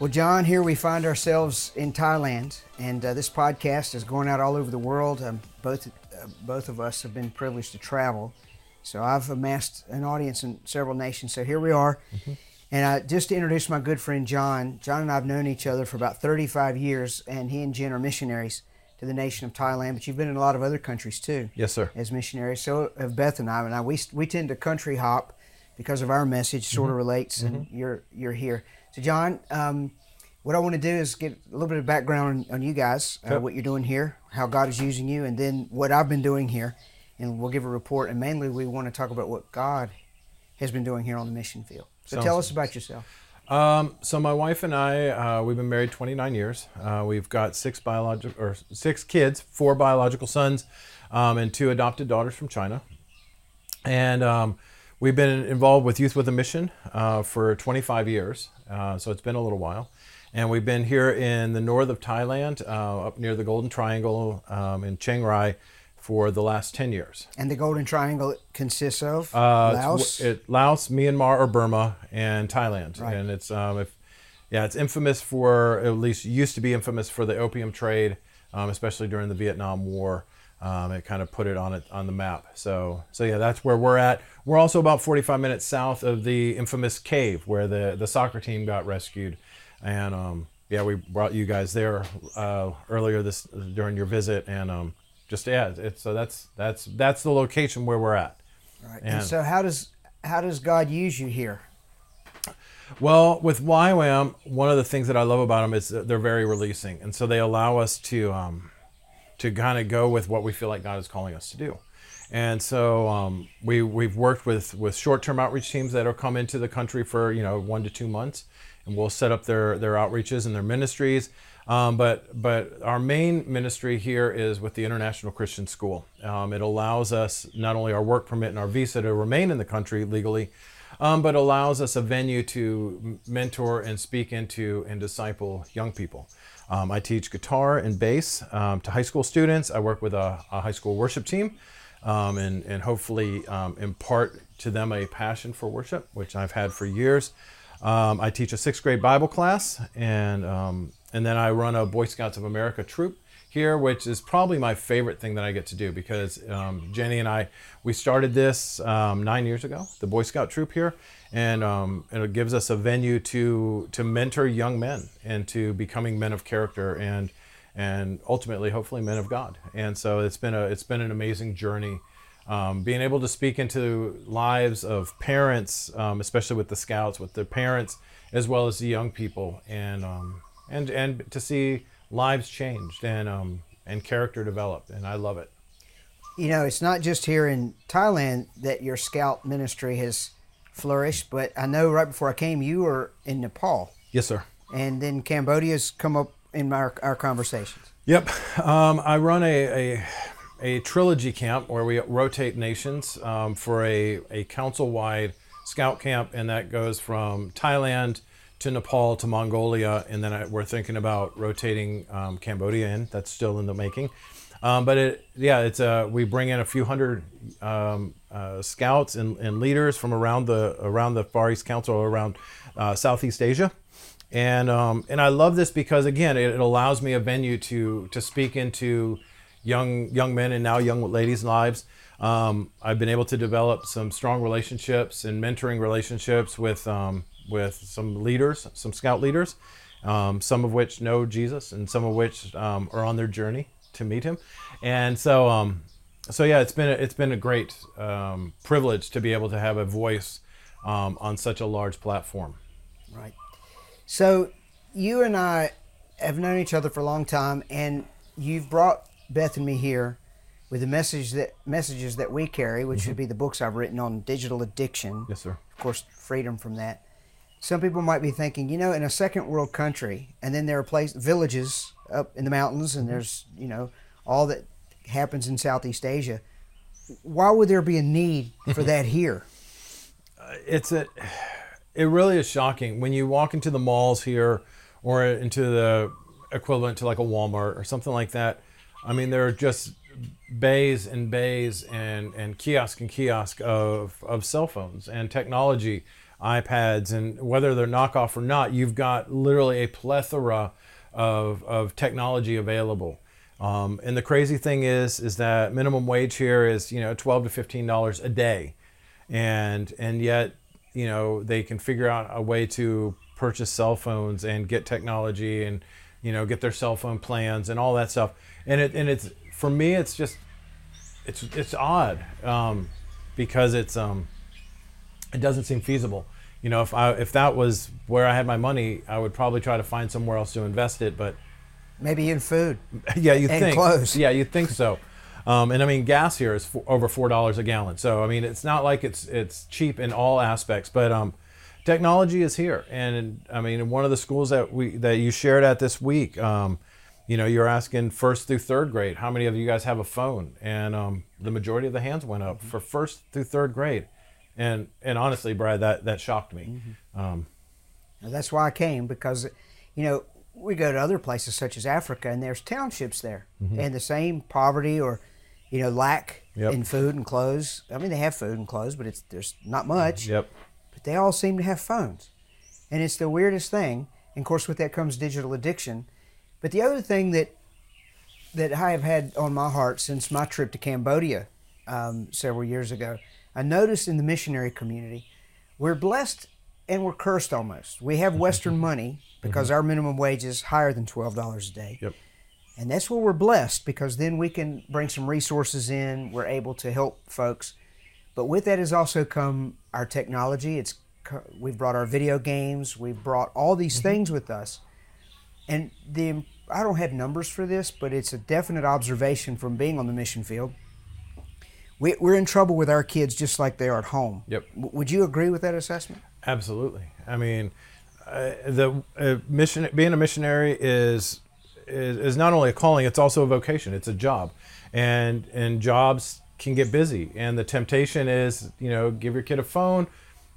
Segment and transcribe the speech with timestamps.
[0.00, 4.40] Well, John, here we find ourselves in Thailand, and uh, this podcast is going out
[4.40, 5.22] all over the world.
[5.22, 8.32] Um, both uh, both of us have been privileged to travel,
[8.82, 11.32] so I've amassed an audience in several nations.
[11.32, 12.00] So here we are,
[12.72, 14.80] and I just to introduce my good friend John.
[14.82, 17.92] John and I have known each other for about 35 years, and he and Jen
[17.92, 18.62] are missionaries
[18.98, 19.94] to the nation of Thailand.
[19.94, 21.90] But you've been in a lot of other countries too Yes, sir.
[21.94, 22.60] as missionaries.
[22.60, 23.62] So have Beth and I.
[23.64, 25.38] And I we we tend to country hop
[25.76, 28.64] because of our message sort of relates, and you're you're here.
[28.94, 29.90] So John, um,
[30.44, 32.72] what I want to do is get a little bit of background on, on you
[32.72, 36.08] guys, uh, what you're doing here, how God is using you, and then what I've
[36.08, 36.76] been doing here,
[37.18, 38.08] and we'll give a report.
[38.08, 39.90] And mainly, we want to talk about what God
[40.60, 41.86] has been doing here on the mission field.
[42.04, 43.04] So Sounds tell us about yourself.
[43.48, 46.68] Um, so my wife and I, uh, we've been married 29 years.
[46.80, 50.66] Uh, we've got six biological or six kids, four biological sons,
[51.10, 52.80] um, and two adopted daughters from China.
[53.84, 54.56] And um,
[55.00, 58.50] we've been involved with Youth with a Mission uh, for 25 years.
[58.70, 59.90] Uh, so it's been a little while.
[60.32, 64.42] And we've been here in the north of Thailand, uh, up near the Golden Triangle
[64.48, 65.54] um, in Chiang Rai,
[65.96, 67.28] for the last 10 years.
[67.38, 70.20] And the Golden Triangle consists of Uh, Laos.
[70.20, 73.00] it, Laos, Myanmar, or Burma, and Thailand.
[73.00, 73.14] Right.
[73.16, 73.94] And it's um, if,
[74.50, 78.16] yeah, it's infamous for at least used to be infamous for the opium trade,
[78.52, 80.24] um, especially during the Vietnam War.
[80.64, 82.46] Um, it kind of put it on it on the map.
[82.54, 84.22] So so yeah, that's where we're at.
[84.46, 88.64] We're also about 45 minutes south of the infamous cave where the the soccer team
[88.64, 89.36] got rescued,
[89.82, 92.04] and um, yeah, we brought you guys there
[92.34, 93.42] uh, earlier this
[93.74, 94.94] during your visit, and um,
[95.28, 98.40] just yeah, it's so that's that's that's the location where we're at.
[98.82, 99.02] right.
[99.02, 99.88] and- And so how does
[100.22, 101.60] how does God use you here?
[103.00, 106.18] Well, with YWAM, one of the things that I love about them is that they're
[106.18, 108.70] very releasing, and so they allow us to um,
[109.44, 111.76] to kind of go with what we feel like God is calling us to do.
[112.30, 116.38] And so um, we we've worked with with short term outreach teams that will come
[116.38, 118.44] into the country for you know one to two months,
[118.86, 121.28] and we'll set up their their outreaches and their ministries.
[121.68, 126.06] Um, but but our main ministry here is with the International Christian School.
[126.22, 129.58] Um, it allows us not only our work permit and our visa to remain in
[129.58, 130.50] the country legally,
[131.00, 136.28] um, but allows us a venue to mentor and speak into and disciple young people.
[136.68, 139.70] Um, I teach guitar and bass um, to high school students.
[139.70, 141.56] I work with a, a high school worship team
[142.02, 146.72] um, and, and hopefully um, impart to them a passion for worship, which I've had
[146.72, 147.32] for years.
[147.82, 151.84] Um, I teach a sixth grade Bible class, and, um, and then I run a
[151.84, 153.18] Boy Scouts of America troop
[153.54, 157.20] here, which is probably my favorite thing that I get to do because um, Jenny
[157.20, 157.48] and I,
[157.84, 160.92] we started this um, nine years ago, the Boy Scout troop here,
[161.32, 166.18] and, um, and it gives us a venue to to mentor young men into becoming
[166.18, 167.30] men of character and
[167.76, 169.58] and ultimately, hopefully, men of God.
[169.72, 172.00] And so it's been a it's been an amazing journey.
[172.46, 177.32] Um, being able to speak into lives of parents, um, especially with the scouts, with
[177.32, 177.98] their parents,
[178.32, 183.28] as well as the young people, and um, and and to see lives changed and
[183.28, 185.50] um, and character developed, and I love it.
[186.38, 190.30] you know, it's not just here in Thailand that your scout ministry has
[190.72, 194.42] flourished, but I know right before I came, you were in Nepal, Yes, sir.
[194.74, 197.92] and then Cambodia's come up in our, our conversations.
[198.06, 198.28] Yep.
[198.58, 200.04] Um, I run a, a,
[200.60, 206.30] a trilogy camp where we rotate nations um, for a, a council wide scout camp,
[206.34, 208.20] and that goes from Thailand
[208.64, 213.08] to Nepal to Mongolia, and then I, we're thinking about rotating um, Cambodia in.
[213.10, 214.08] That's still in the making.
[214.62, 217.24] Um, but it, yeah, it's uh, we bring in a few hundred
[217.60, 222.38] um, uh, scouts and, and leaders from around the around the Far East Council, around
[222.74, 223.70] uh, Southeast Asia,
[224.32, 228.08] and um, and I love this because again, it, it allows me a venue to
[228.12, 229.18] to speak into
[229.62, 231.84] young young men and now young ladies' lives.
[232.18, 237.74] Um, I've been able to develop some strong relationships and mentoring relationships with um, with
[237.74, 239.56] some leaders, some scout leaders,
[240.02, 243.68] um, some of which know Jesus and some of which um, are on their journey
[243.94, 244.38] to meet Him.
[244.82, 245.82] And so, um,
[246.30, 249.58] so yeah, it's been a, it's been a great um, privilege to be able to
[249.58, 250.40] have a voice
[250.84, 252.54] um, on such a large platform.
[253.12, 253.34] Right.
[254.06, 254.50] So
[254.94, 255.72] you and I
[256.18, 258.06] have known each other for a long time, and
[258.36, 260.18] you've brought Beth and me here
[260.70, 263.98] with the message that messages that we carry, which would be the books I've written
[264.00, 265.26] on digital addiction.
[265.28, 265.56] Yes, sir.
[265.76, 267.03] Of course, freedom from that.
[267.64, 270.78] Some people might be thinking, you know, in a second world country, and then there
[270.78, 273.88] are places, villages up in the mountains, and there's, you know,
[274.26, 274.66] all that
[275.06, 276.42] happens in Southeast Asia.
[277.22, 279.46] Why would there be a need for that here?
[280.38, 281.06] Uh, it's a
[281.94, 284.60] it really is shocking when you walk into the malls here
[285.02, 286.12] or into the
[286.52, 288.60] equivalent to like a Walmart or something like that.
[289.06, 289.92] I mean, there are just
[290.58, 296.04] bays and bays and, and kiosk and kiosk of, of cell phones and technology.
[296.44, 300.72] iPads, and whether they're knockoff or not, you've got literally a plethora
[301.14, 303.18] of, of technology available.
[303.60, 307.44] Um, and the crazy thing is, is that minimum wage here is you know twelve
[307.44, 308.74] to fifteen dollars a day,
[309.30, 310.56] and and yet
[310.92, 315.64] you know they can figure out a way to purchase cell phones and get technology
[315.64, 315.84] and
[316.20, 318.32] you know get their cell phone plans and all that stuff.
[318.66, 320.36] And it and it's for me, it's just
[321.24, 322.90] it's it's odd um,
[323.36, 324.28] because it's um,
[325.32, 326.26] it doesn't seem feasible.
[326.64, 329.60] You know, if I if that was where I had my money, I would probably
[329.60, 331.14] try to find somewhere else to invest it.
[331.14, 331.36] But
[332.00, 332.78] maybe in food.
[333.16, 334.16] yeah, you think clothes.
[334.16, 334.98] Yeah, you think so.
[335.46, 337.98] Um, and I mean, gas here is for, over four dollars a gallon.
[337.98, 340.88] So I mean, it's not like it's it's cheap in all aspects.
[340.88, 341.34] But um,
[341.84, 345.30] technology is here, and I mean, in one of the schools that we that you
[345.30, 346.78] shared at this week, um,
[347.26, 350.04] you know, you're asking first through third grade, how many of you guys have a
[350.04, 350.56] phone?
[350.62, 354.08] And um, the majority of the hands went up for first through third grade.
[354.56, 356.80] And and honestly, Brad, that that shocked me.
[357.14, 357.46] Um,
[358.22, 359.46] that's why I came because,
[359.94, 360.24] you know,
[360.54, 364.40] we go to other places such as Africa and there's townships there and the same
[364.42, 365.20] poverty or,
[365.70, 366.72] you know, lack Yep.
[366.72, 367.82] in food and clothes.
[367.92, 370.28] I mean, they have food and clothes, but it's there's not much.
[370.28, 370.48] yep.
[370.92, 372.30] But they all seem to have phones,
[372.92, 374.06] and it's the weirdest thing.
[374.36, 376.06] And of course, with that comes digital addiction.
[376.60, 377.56] But the other thing that
[378.54, 381.48] that I have had on my heart since my trip to Cambodia
[381.88, 383.18] um, several years ago,
[383.54, 385.26] I noticed in the missionary community,
[385.78, 386.48] we're blessed
[386.88, 388.02] and we're cursed almost.
[388.02, 389.74] We have Western money because mm-hmm.
[389.74, 391.98] our minimum wage is higher than twelve dollars a day.
[392.02, 392.14] Yep.
[392.76, 396.32] And that's where we're blessed because then we can bring some resources in.
[396.32, 397.74] We're able to help folks.
[398.34, 400.78] But with that has also come our technology.
[400.78, 400.94] It's
[401.58, 402.96] we've brought our video games.
[402.96, 404.08] We've brought all these mm-hmm.
[404.08, 404.80] things with us.
[405.68, 409.98] And the I don't have numbers for this, but it's a definite observation from being
[409.98, 410.74] on the mission field.
[412.04, 414.42] We, we're in trouble with our kids just like they are at home.
[414.48, 414.66] Yep.
[414.74, 416.20] W- would you agree with that assessment?
[416.46, 417.04] Absolutely.
[417.26, 417.70] I mean,
[418.26, 421.40] uh, the uh, mission being a missionary is,
[421.86, 423.94] is is not only a calling; it's also a vocation.
[423.94, 424.52] It's a job,
[424.92, 427.30] and and jobs can get busy.
[427.36, 430.06] And the temptation is, you know, give your kid a phone,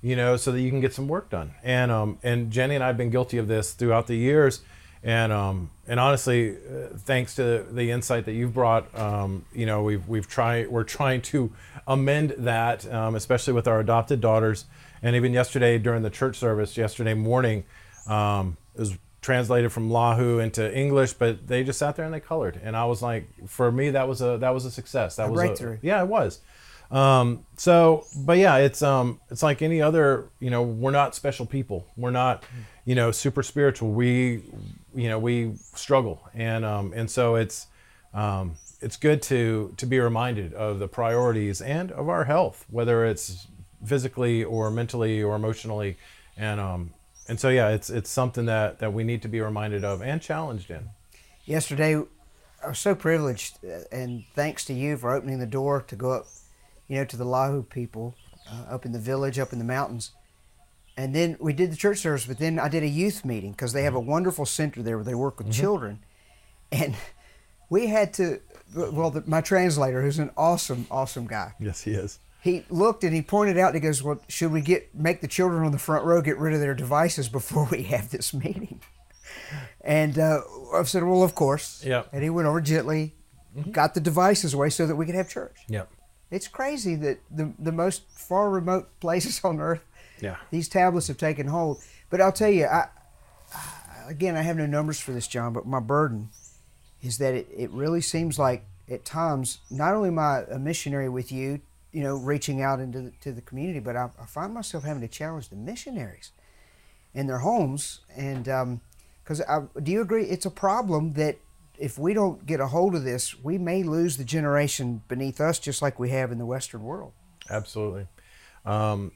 [0.02, 1.52] you know, so that you can get some work done.
[1.64, 4.60] And um and Jenny and I have been guilty of this throughout the years.
[5.04, 9.84] And um and honestly, uh, thanks to the insight that you've brought, um, you know,
[9.84, 11.52] we've we've tried we're trying to
[11.88, 14.66] amend that, um, especially with our adopted daughters.
[15.02, 17.64] And even yesterday during the church service, yesterday morning,
[18.08, 22.20] um, it was translated from Lahu into English, but they just sat there and they
[22.20, 22.60] colored.
[22.64, 25.18] And I was like, for me, that was a that was a success.
[25.18, 25.78] That A was breakthrough.
[25.82, 26.40] yeah, it was.
[26.90, 30.30] Um, so, but yeah, it's um, it's like any other.
[30.40, 31.86] You know, we're not special people.
[31.98, 32.44] We're not,
[32.86, 33.92] you know, super spiritual.
[33.92, 34.44] We,
[34.98, 37.68] you know, we struggle, and um, and so it's
[38.14, 43.06] um, it's good to to be reminded of the priorities and of our health, whether
[43.06, 43.48] it's
[43.86, 45.98] physically or mentally or emotionally,
[46.36, 46.94] and um,
[47.30, 50.20] and so yeah, it's it's something that that we need to be reminded of and
[50.20, 50.90] challenged in.
[51.46, 52.02] yesterday
[52.64, 56.12] I was so privileged, uh, and thanks to you for opening the door to go
[56.12, 56.26] up,
[56.88, 58.16] you know, to the Lahu people
[58.52, 60.12] uh, up in the village, up in the mountains.
[60.98, 63.72] And then we did the church service, but then I did a youth meeting because
[63.72, 64.10] they have a mm-hmm.
[64.10, 65.62] wonderful center there where they work with mm-hmm.
[65.62, 66.00] children.
[66.72, 66.96] And
[67.70, 68.42] we had to,
[68.76, 72.20] well, the, my translator, who's an awesome, awesome guy, Yes, he is.
[72.42, 75.28] he looked and he pointed out, And he goes, Well, should we get make the
[75.28, 78.82] children on the front row get rid of their devices before we have this meeting?
[79.82, 80.42] And uh,
[80.74, 81.84] I said, Well, of course.
[81.86, 82.10] Yep.
[82.12, 83.14] And he went over gently,
[83.56, 83.72] mm-hmm.
[83.72, 85.58] got the devices away so that we could have church.
[85.70, 85.90] Yep.
[86.30, 89.82] It's crazy that the, the most far remote places on earth,
[90.20, 90.38] Yeah.
[90.52, 91.82] these tablets have taken hold.
[92.10, 92.88] But I'll tell you, I,
[94.08, 96.30] again, I have no numbers for this, John, but my burden
[97.02, 101.10] is that it, it really seems like at times, not only am I a missionary
[101.10, 104.54] with you, you know, reaching out into the, to the community, but I, I find
[104.54, 106.32] myself having to challenge the missionaries
[107.14, 108.02] in their homes.
[108.16, 108.46] And
[109.24, 111.38] because I do you agree it's a problem that
[111.78, 115.60] if we don't get a hold of this, we may lose the generation beneath us,
[115.60, 117.14] just like we have in the Western world.
[117.50, 118.08] Absolutely.
[118.66, 119.12] Um,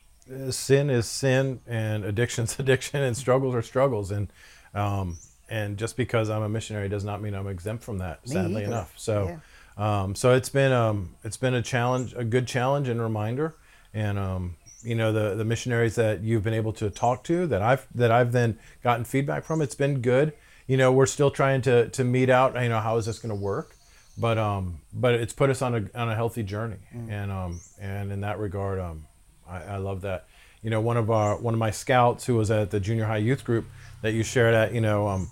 [0.49, 4.31] sin is sin, and addiction's addiction, and struggles are struggles, and
[4.73, 5.17] um,
[5.49, 8.25] and just because I'm a missionary does not mean I'm exempt from that.
[8.25, 8.65] Me sadly either.
[8.65, 9.41] enough, so
[9.77, 13.55] um, so it's been um, it's been a challenge, a good challenge and reminder,
[13.93, 17.61] and um, you know the the missionaries that you've been able to talk to that
[17.61, 19.61] I've that I've then gotten feedback from.
[19.61, 20.33] It's been good.
[20.67, 22.61] You know, we're still trying to to meet out.
[22.61, 23.75] You know, how is this going to work?
[24.17, 26.75] but um but it's put us on a on a healthy journey
[27.09, 29.05] and um and in that regard um
[29.51, 30.25] I, I love that
[30.61, 33.17] you know one of our one of my scouts who was at the junior high
[33.17, 33.65] youth group
[34.01, 35.29] that you shared at you know um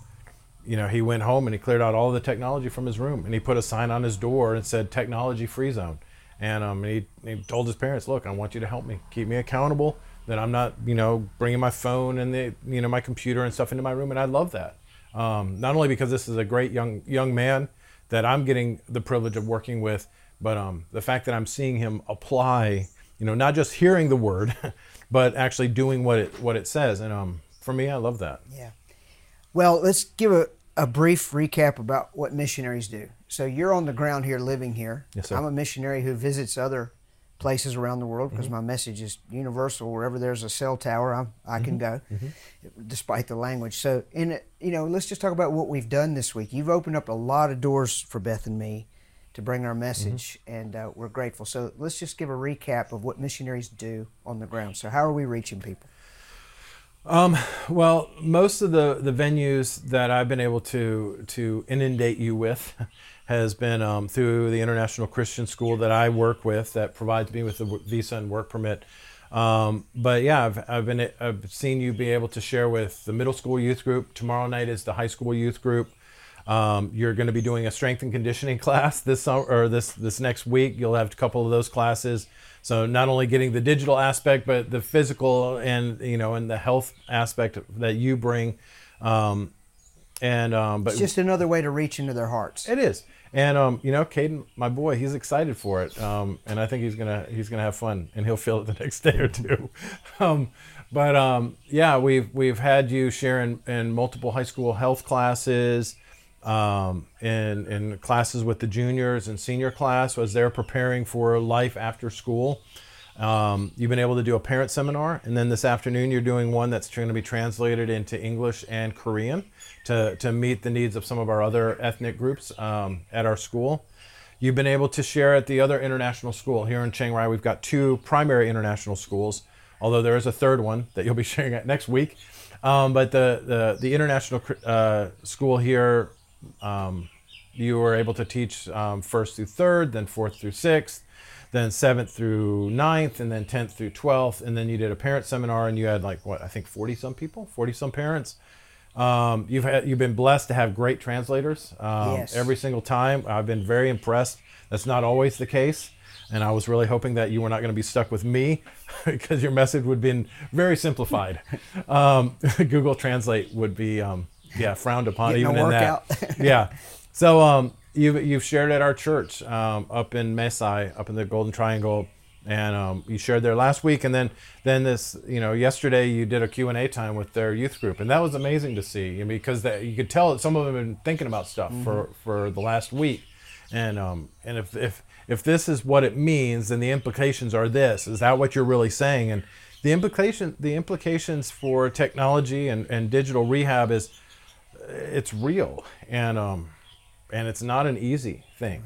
[0.66, 3.24] you know he went home and he cleared out all the technology from his room
[3.24, 5.98] and he put a sign on his door and said technology free zone
[6.40, 9.28] and um, he, he told his parents, "Look, I want you to help me, keep
[9.28, 9.98] me accountable.
[10.26, 13.52] That I'm not, you know, bringing my phone and the, you know, my computer and
[13.52, 14.76] stuff into my room." And I love that.
[15.14, 17.68] Um, not only because this is a great young young man
[18.08, 20.08] that I'm getting the privilege of working with,
[20.40, 22.88] but um, the fact that I'm seeing him apply,
[23.20, 24.56] you know, not just hearing the word,
[25.10, 26.98] but actually doing what it what it says.
[27.00, 28.40] And um, for me, I love that.
[28.50, 28.70] Yeah.
[29.52, 30.46] Well, let's give a,
[30.76, 33.10] a brief recap about what missionaries do.
[33.28, 35.06] So you're on the ground here, living here.
[35.14, 35.36] Yes, sir.
[35.36, 36.92] I'm a missionary who visits other
[37.38, 38.56] places around the world because mm-hmm.
[38.56, 39.92] my message is universal.
[39.92, 41.96] Wherever there's a cell tower, I'm, I can mm-hmm.
[41.96, 42.86] go, mm-hmm.
[42.86, 43.76] despite the language.
[43.76, 46.52] So, in it, you know, let's just talk about what we've done this week.
[46.52, 48.88] You've opened up a lot of doors for Beth and me
[49.34, 51.46] to bring our message, and uh, we're grateful.
[51.46, 54.76] So, let's just give a recap of what missionaries do on the ground.
[54.76, 55.88] So, how are we reaching people?
[57.06, 57.36] Um,
[57.68, 62.74] well, most of the, the venues that I've been able to to inundate you with
[63.26, 67.42] has been um, through the International Christian School that I work with that provides me
[67.42, 68.84] with the w- visa and work permit.
[69.32, 73.12] Um, but yeah, I've, I've been I've seen you be able to share with the
[73.12, 74.12] middle school youth group.
[74.12, 75.90] Tomorrow night is the high school youth group.
[76.50, 79.92] Um, you're going to be doing a strength and conditioning class this summer or this
[79.92, 80.74] this next week.
[80.76, 82.26] You'll have a couple of those classes.
[82.62, 86.58] So not only getting the digital aspect, but the physical and you know and the
[86.58, 88.58] health aspect that you bring.
[89.00, 89.54] Um,
[90.20, 92.68] and um, but It's just another way to reach into their hearts.
[92.68, 93.04] it is.
[93.32, 96.82] And um, you know, Caden, my boy, he's excited for it, um, and I think
[96.82, 99.70] he's gonna he's gonna have fun, and he'll feel it the next day or two.
[100.18, 100.50] um,
[100.90, 105.94] but um, yeah, we've we've had you share in, in multiple high school health classes,
[106.42, 111.76] um, in in classes with the juniors and senior class as they're preparing for life
[111.76, 112.60] after school.
[113.18, 116.52] Um, you've been able to do a parent seminar, and then this afternoon you're doing
[116.52, 119.44] one that's going to be translated into English and Korean
[119.84, 123.36] to, to meet the needs of some of our other ethnic groups um, at our
[123.36, 123.84] school.
[124.38, 127.28] You've been able to share at the other international school here in Chiang Rai.
[127.28, 129.42] We've got two primary international schools,
[129.82, 132.16] although there is a third one that you'll be sharing at next week.
[132.62, 136.10] Um, but the, the, the international uh, school here,
[136.62, 137.08] um,
[137.52, 141.04] you were able to teach um, first through third, then fourth through sixth
[141.52, 145.24] then seventh through ninth, and then tenth through twelfth, and then you did a parent
[145.26, 148.36] seminar, and you had like what I think forty some people, forty some parents.
[148.96, 152.36] Um, you've had you've been blessed to have great translators um, Yes.
[152.36, 153.24] every single time.
[153.26, 154.38] I've been very impressed.
[154.68, 155.90] That's not always the case,
[156.32, 158.62] and I was really hoping that you were not going to be stuck with me
[159.04, 161.40] because your message would have been very simplified.
[161.88, 164.28] um, Google Translate would be um,
[164.58, 166.36] yeah frowned upon even in that.
[166.40, 166.70] yeah.
[167.12, 171.14] So um, you've you've shared at our church um, up in Mae Sai, up in
[171.14, 172.06] the Golden Triangle,
[172.46, 174.30] and um, you shared there last week, and then
[174.64, 177.80] then this you know yesterday you did a Q and A time with their youth
[177.80, 179.22] group, and that was amazing to see.
[179.22, 182.10] Because that, you could tell that some of them have been thinking about stuff for
[182.24, 183.22] for the last week,
[183.72, 187.68] and um and if if if this is what it means, then the implications are
[187.68, 188.08] this.
[188.08, 189.30] Is that what you're really saying?
[189.30, 189.44] And
[189.82, 194.10] the implication the implications for technology and, and digital rehab is
[194.90, 196.70] it's real and um
[197.32, 198.82] and it's not an easy thing.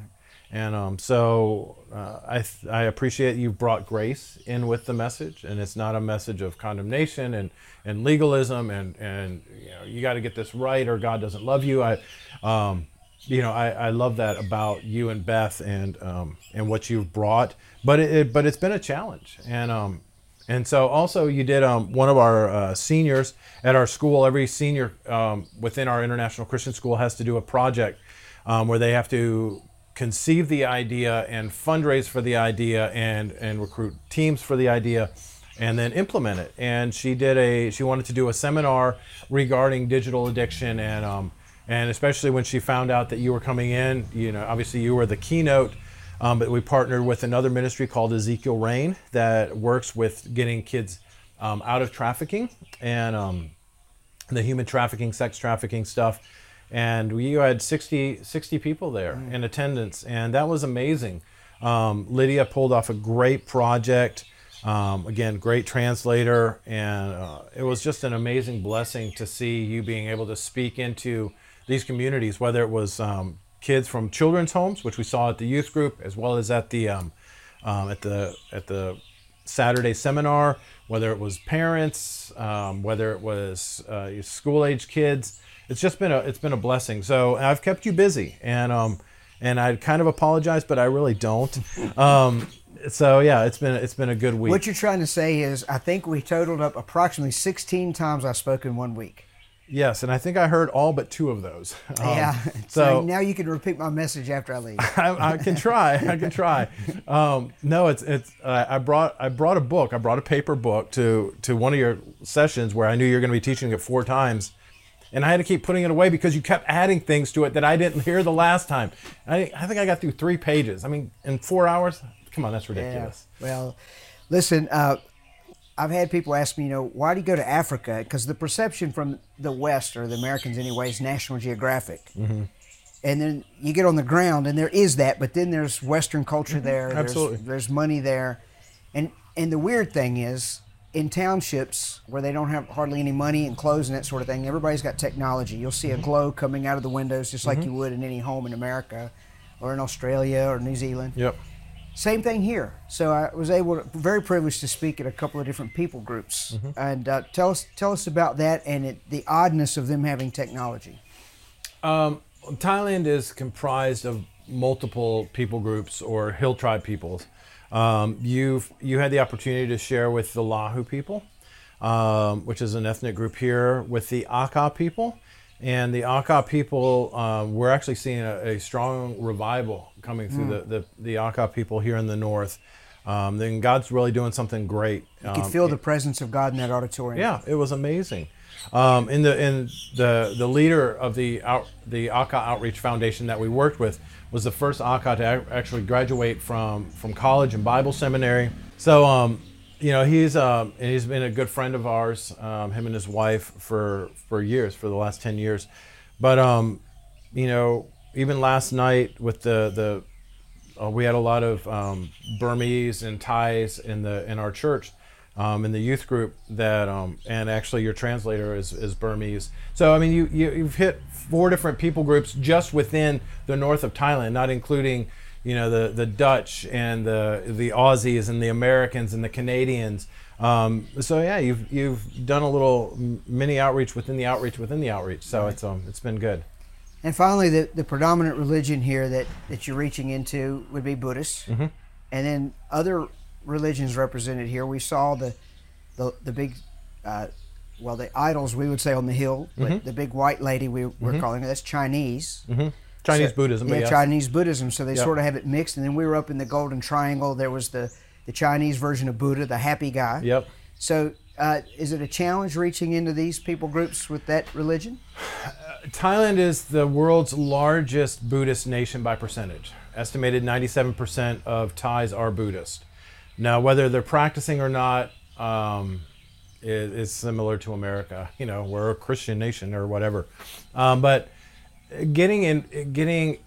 [0.51, 5.43] And um so uh, I th- I appreciate you brought grace in with the message
[5.43, 7.49] and it's not a message of condemnation and
[7.83, 11.43] and legalism and and you know you got to get this right or God doesn't
[11.43, 11.83] love you.
[11.83, 11.99] I
[12.43, 12.87] um
[13.21, 17.11] you know I, I love that about you and Beth and um and what you've
[17.11, 19.39] brought but it, it but it's been a challenge.
[19.47, 20.01] And um
[20.47, 23.33] and so also you did um, one of our uh, seniors
[23.63, 24.25] at our school.
[24.25, 27.99] Every senior um, within our international Christian school has to do a project
[28.45, 29.61] um, where they have to
[29.95, 35.09] conceive the idea and fundraise for the idea and and recruit teams for the idea
[35.57, 36.53] and then implement it.
[36.57, 38.97] And she did a she wanted to do a seminar
[39.29, 41.31] regarding digital addiction and um,
[41.67, 44.93] and especially when she found out that you were coming in, you know, obviously you
[44.93, 45.73] were the keynote.
[46.21, 50.99] Um, but we partnered with another ministry called Ezekiel Rain that works with getting kids
[51.39, 52.49] um, out of trafficking
[52.81, 53.51] and um,
[54.29, 56.19] the human trafficking, sex trafficking stuff.
[56.71, 61.21] And we had 60, 60 people there in attendance, and that was amazing.
[61.61, 64.25] Um, Lydia pulled off a great project.
[64.63, 69.83] Um, again, great translator, and uh, it was just an amazing blessing to see you
[69.83, 71.33] being able to speak into
[71.67, 75.47] these communities, whether it was um, kids from children's homes, which we saw at the
[75.47, 77.11] youth group, as well as at the um,
[77.63, 78.97] um, at the at the
[79.43, 80.57] Saturday seminar,
[80.87, 85.41] whether it was parents, um, whether it was uh, school age kids.
[85.67, 87.01] It's just been a it's been a blessing.
[87.01, 88.99] So I've kept you busy, and um,
[89.41, 91.59] and I kind of apologize, but I really don't.
[91.97, 92.47] Um,
[92.89, 94.51] so yeah, it's been it's been a good week.
[94.51, 98.33] What you're trying to say is, I think we totaled up approximately 16 times I
[98.33, 99.24] spoke in one week.
[99.67, 101.75] Yes, and I think I heard all but two of those.
[101.99, 102.35] Um, yeah.
[102.67, 104.77] So, So now you can repeat my message after I leave.
[104.97, 105.95] I, I can try.
[105.95, 106.67] I can try.
[107.07, 108.31] Um, no, it's it's.
[108.43, 109.93] Uh, I brought I brought a book.
[109.93, 113.15] I brought a paper book to to one of your sessions where I knew you
[113.15, 114.51] were going to be teaching it four times,
[115.13, 117.53] and I had to keep putting it away because you kept adding things to it
[117.53, 118.91] that I didn't hear the last time.
[119.25, 120.83] I I think I got through three pages.
[120.83, 122.01] I mean, in four hours.
[122.31, 123.27] Come on, that's ridiculous.
[123.39, 123.47] Yeah.
[123.47, 123.75] Well,
[124.29, 124.97] listen, uh,
[125.77, 127.99] I've had people ask me, you know, why do you go to Africa?
[128.03, 132.01] Because the perception from the West, or the Americans anyway, is National Geographic.
[132.17, 132.43] Mm-hmm.
[133.03, 136.25] And then you get on the ground, and there is that, but then there's Western
[136.25, 136.89] culture there.
[136.89, 136.97] Mm-hmm.
[136.97, 137.35] Absolutely.
[137.37, 138.41] There's, there's money there,
[138.93, 140.61] and and the weird thing is,
[140.93, 144.27] in townships where they don't have hardly any money and clothes and that sort of
[144.27, 145.57] thing, everybody's got technology.
[145.57, 148.19] You'll see a glow coming out of the windows just like you would in any
[148.19, 149.11] home in America,
[149.59, 151.13] or in Australia or New Zealand.
[151.15, 151.35] Yep.
[151.95, 152.73] Same thing here.
[152.87, 156.01] So I was able, to, very privileged to speak at a couple of different people
[156.01, 156.71] groups, Mm-hmm.
[156.77, 160.29] and uh, tell us tell us about that and it, the oddness of them having
[160.29, 160.99] technology.
[161.83, 167.25] Um, Thailand is comprised of multiple people groups or hill tribe peoples.
[167.71, 171.23] Um, you've you had the opportunity to share with the Lahu people,
[171.81, 175.17] um, which is an ethnic group here, with the Akha people,
[175.61, 177.15] and the Akha people.
[177.15, 181.79] Um, we're actually seeing a, a strong revival coming through the, the the Akha people
[181.79, 182.59] here in the north.
[183.05, 185.05] Um, then God's really doing something great.
[185.23, 187.19] You could feel the presence of God in that auditorium.
[187.19, 188.27] Yeah, it was amazing.
[188.73, 193.39] Um, in the in the the leader of the out, the Akha Outreach Foundation that
[193.39, 193.99] we worked with
[194.31, 198.49] was the first Akha to actually graduate from from college and Bible seminary.
[198.77, 199.41] So um,
[199.79, 203.07] you know he's um, he's been a good friend of ours, um, him and his
[203.07, 205.67] wife for for years, for the last ten years.
[206.19, 206.79] But um,
[207.33, 212.09] you know even last night with the the uh, we had a lot of um,
[212.39, 214.91] Burmese and Thais in the in our church,
[215.37, 219.51] um, in the youth group that, um, and actually your translator is, is Burmese.
[219.73, 223.83] So I mean, you, you you've hit four different people groups just within the north
[223.83, 225.09] of Thailand, not including
[225.45, 230.07] you know the the Dutch and the the Aussies and the Americans and the Canadians.
[230.39, 234.89] Um, so yeah, you've you've done a little mini outreach within the outreach within the
[234.89, 235.23] outreach.
[235.23, 236.43] So it's um it's been good.
[237.03, 241.47] And finally, the, the predominant religion here that, that you're reaching into would be Buddhist.
[241.47, 241.67] Mm-hmm.
[242.11, 243.07] And then other
[243.45, 244.65] religions represented here.
[244.65, 245.35] We saw the
[245.97, 246.55] the, the big,
[247.05, 247.27] uh,
[247.79, 249.85] well, the idols we would say on the hill, but Mm-hmm.
[249.85, 252.43] the big white lady we, we're calling her, that's Chinese.
[253.05, 253.89] Chinese So- Buddhism, but Yeah.
[253.89, 254.71] Chinese Buddhism.
[254.71, 255.77] So they sort of have it mixed.
[255.77, 257.35] And then we were up in the Golden Triangle.
[257.35, 257.91] There was the,
[258.25, 260.21] the Chinese version of Buddha, the happy guy.
[260.23, 260.47] Yep.
[260.77, 264.99] So uh, is it a challenge reaching into these people groups with that religion?
[265.89, 269.71] Thailand is the world's largest Buddhist nation by percentage.
[269.95, 272.83] Estimated 97% of Thais are Buddhist.
[273.37, 276.01] Now, whether they're practicing or not um,
[276.61, 278.29] is, is similar to America.
[278.37, 280.25] You know, we're a Christian nation or whatever.
[280.73, 281.29] Um, but
[282.13, 283.39] getting in, getting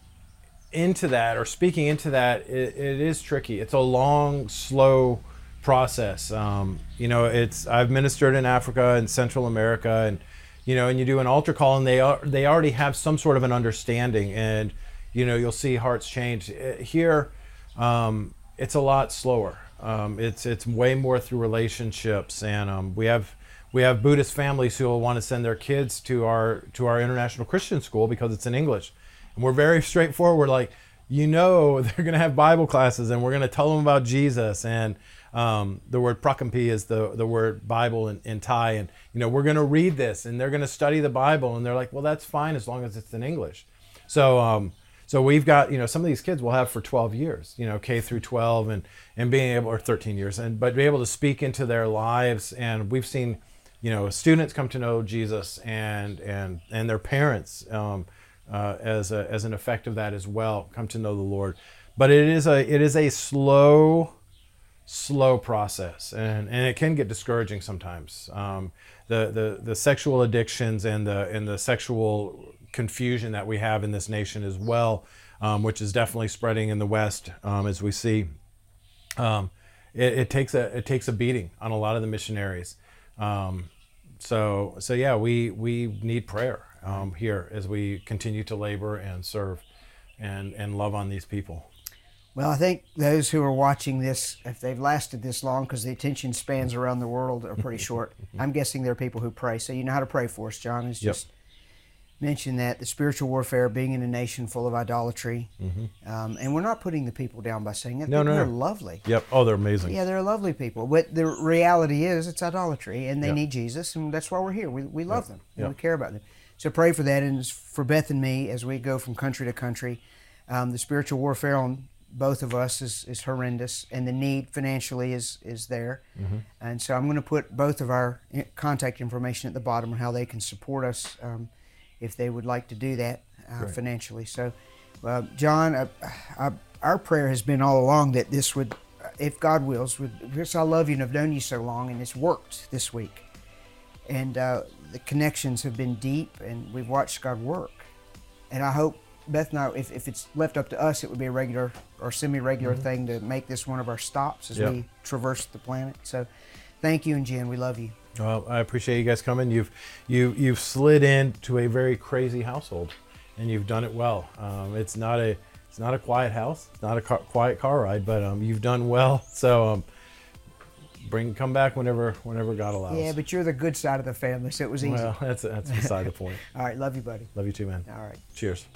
[0.72, 3.60] into that or speaking into that, it, it is tricky.
[3.60, 5.20] It's a long, slow
[5.62, 6.30] process.
[6.30, 10.18] Um, you know, it's I've ministered in Africa and Central America, and
[10.64, 13.18] you know, and you do an altar call, and they are they already have some
[13.18, 14.72] sort of an understanding, and
[15.12, 16.50] you know, you'll see hearts change.
[16.50, 17.30] Uh, Here,
[17.76, 19.58] um, it's a lot slower.
[19.80, 23.34] Um, it's it's way more through relationships, and um, we have
[23.72, 27.00] we have Buddhist families who will want to send their kids to our to our
[27.00, 28.92] international Christian school because it's in English,
[29.34, 30.48] and we're very straightforward.
[30.48, 30.70] Like,
[31.08, 34.04] you know, they're going to have Bible classes, and we're going to tell them about
[34.04, 34.96] Jesus, and
[35.34, 39.28] um, the word prakampi is the the word Bible in, in Thai, and you know,
[39.28, 41.92] we're going to read this, and they're going to study the Bible, and they're like,
[41.92, 43.66] well, that's fine as long as it's in English.
[44.06, 44.72] So um,
[45.06, 47.66] so we've got you know some of these kids will have for 12 years, you
[47.66, 50.98] know K through 12, and and being able or 13 years, and but be able
[50.98, 53.38] to speak into their lives, and we've seen
[53.80, 58.06] you know students come to know Jesus and and and their parents um,
[58.50, 61.56] uh, as a, as an effect of that as well come to know the Lord.
[61.96, 64.14] But it is a it is a slow
[64.90, 68.72] slow process and, and it can get discouraging sometimes um,
[69.08, 73.90] the, the the sexual addictions and the and the sexual confusion that we have in
[73.90, 75.04] this nation as well
[75.42, 78.28] um, which is definitely spreading in the west um, as we see
[79.18, 79.50] um,
[79.92, 82.76] it, it takes a it takes a beating on a lot of the missionaries
[83.18, 83.70] um,
[84.18, 89.24] so so yeah we we need prayer um, here as we continue to labor and
[89.24, 89.62] serve
[90.18, 91.70] and and love on these people
[92.34, 95.90] Well, I think those who are watching this, if they've lasted this long, because the
[95.90, 99.58] attention spans around the world are pretty short, I'm guessing there are people who pray.
[99.58, 100.86] So you know how to pray for us, John.
[100.86, 101.16] It's Yep.
[102.18, 105.48] Just mention that the spiritual warfare, being in a nation full of idolatry,
[106.06, 108.08] um, and we're not putting the people down by saying it.
[108.08, 108.52] No, no, they're no.
[108.52, 109.00] lovely.
[109.06, 109.24] Yep.
[109.32, 109.94] Oh, they're amazing.
[109.94, 110.86] Yeah, they're lovely people.
[110.86, 113.34] But the reality is, it's idolatry, and they Yeah.
[113.34, 114.70] need Jesus, and that's why we're here.
[114.70, 115.68] We, we love them, and Yeah.
[115.68, 116.22] we care about them.
[116.56, 119.46] So pray for that, and it's for Beth and me as we go from country
[119.46, 120.00] to country.
[120.48, 125.12] Um, the spiritual warfare on both of us is, is horrendous, and the need financially
[125.12, 126.00] is is there.
[126.18, 126.38] Mm-hmm.
[126.60, 128.22] And so I'm going to put both of our
[128.56, 131.50] contact information at the bottom on how they can support us um,
[132.00, 133.74] if they would like to do that uh, Great.
[133.74, 134.24] financially.
[134.24, 134.52] So,
[135.04, 136.50] uh, John, uh,
[136.82, 138.74] our prayer has been all along that this would,
[139.18, 142.00] if God wills, would, because I love you and have known you so long, and
[142.00, 143.22] it's worked this week.
[144.08, 147.70] And uh, the connections have been deep, and we've watched God work.
[148.50, 148.96] And I hope
[149.28, 151.72] Beth and I, if, if it's left up to us, it would be a regular
[152.00, 154.70] or semi-regular thing to make this one of our stops as Yeah.
[154.70, 155.96] we traverse the planet.
[156.04, 156.26] So,
[156.80, 157.90] thank you, and Jen, we love you.
[158.18, 159.50] Well, I appreciate you guys coming.
[159.50, 159.70] You've
[160.06, 162.92] you you've slid into a very crazy household,
[163.36, 164.28] and you've done it well.
[164.38, 165.36] Um, it's not a
[165.68, 166.68] it's not a quiet house.
[166.72, 169.24] It's not a car, quiet car ride, but um, you've done well.
[169.32, 169.84] So um,
[171.08, 172.98] bring come back whenever whenever God allows.
[172.98, 174.94] Yeah, but you're the good side of the family, so it was easy.
[174.94, 176.36] well, that's that's beside the point.
[176.56, 177.28] All right, love you, buddy.
[177.34, 177.84] Love you too, man.
[177.90, 178.18] All right.
[178.34, 178.66] Cheers.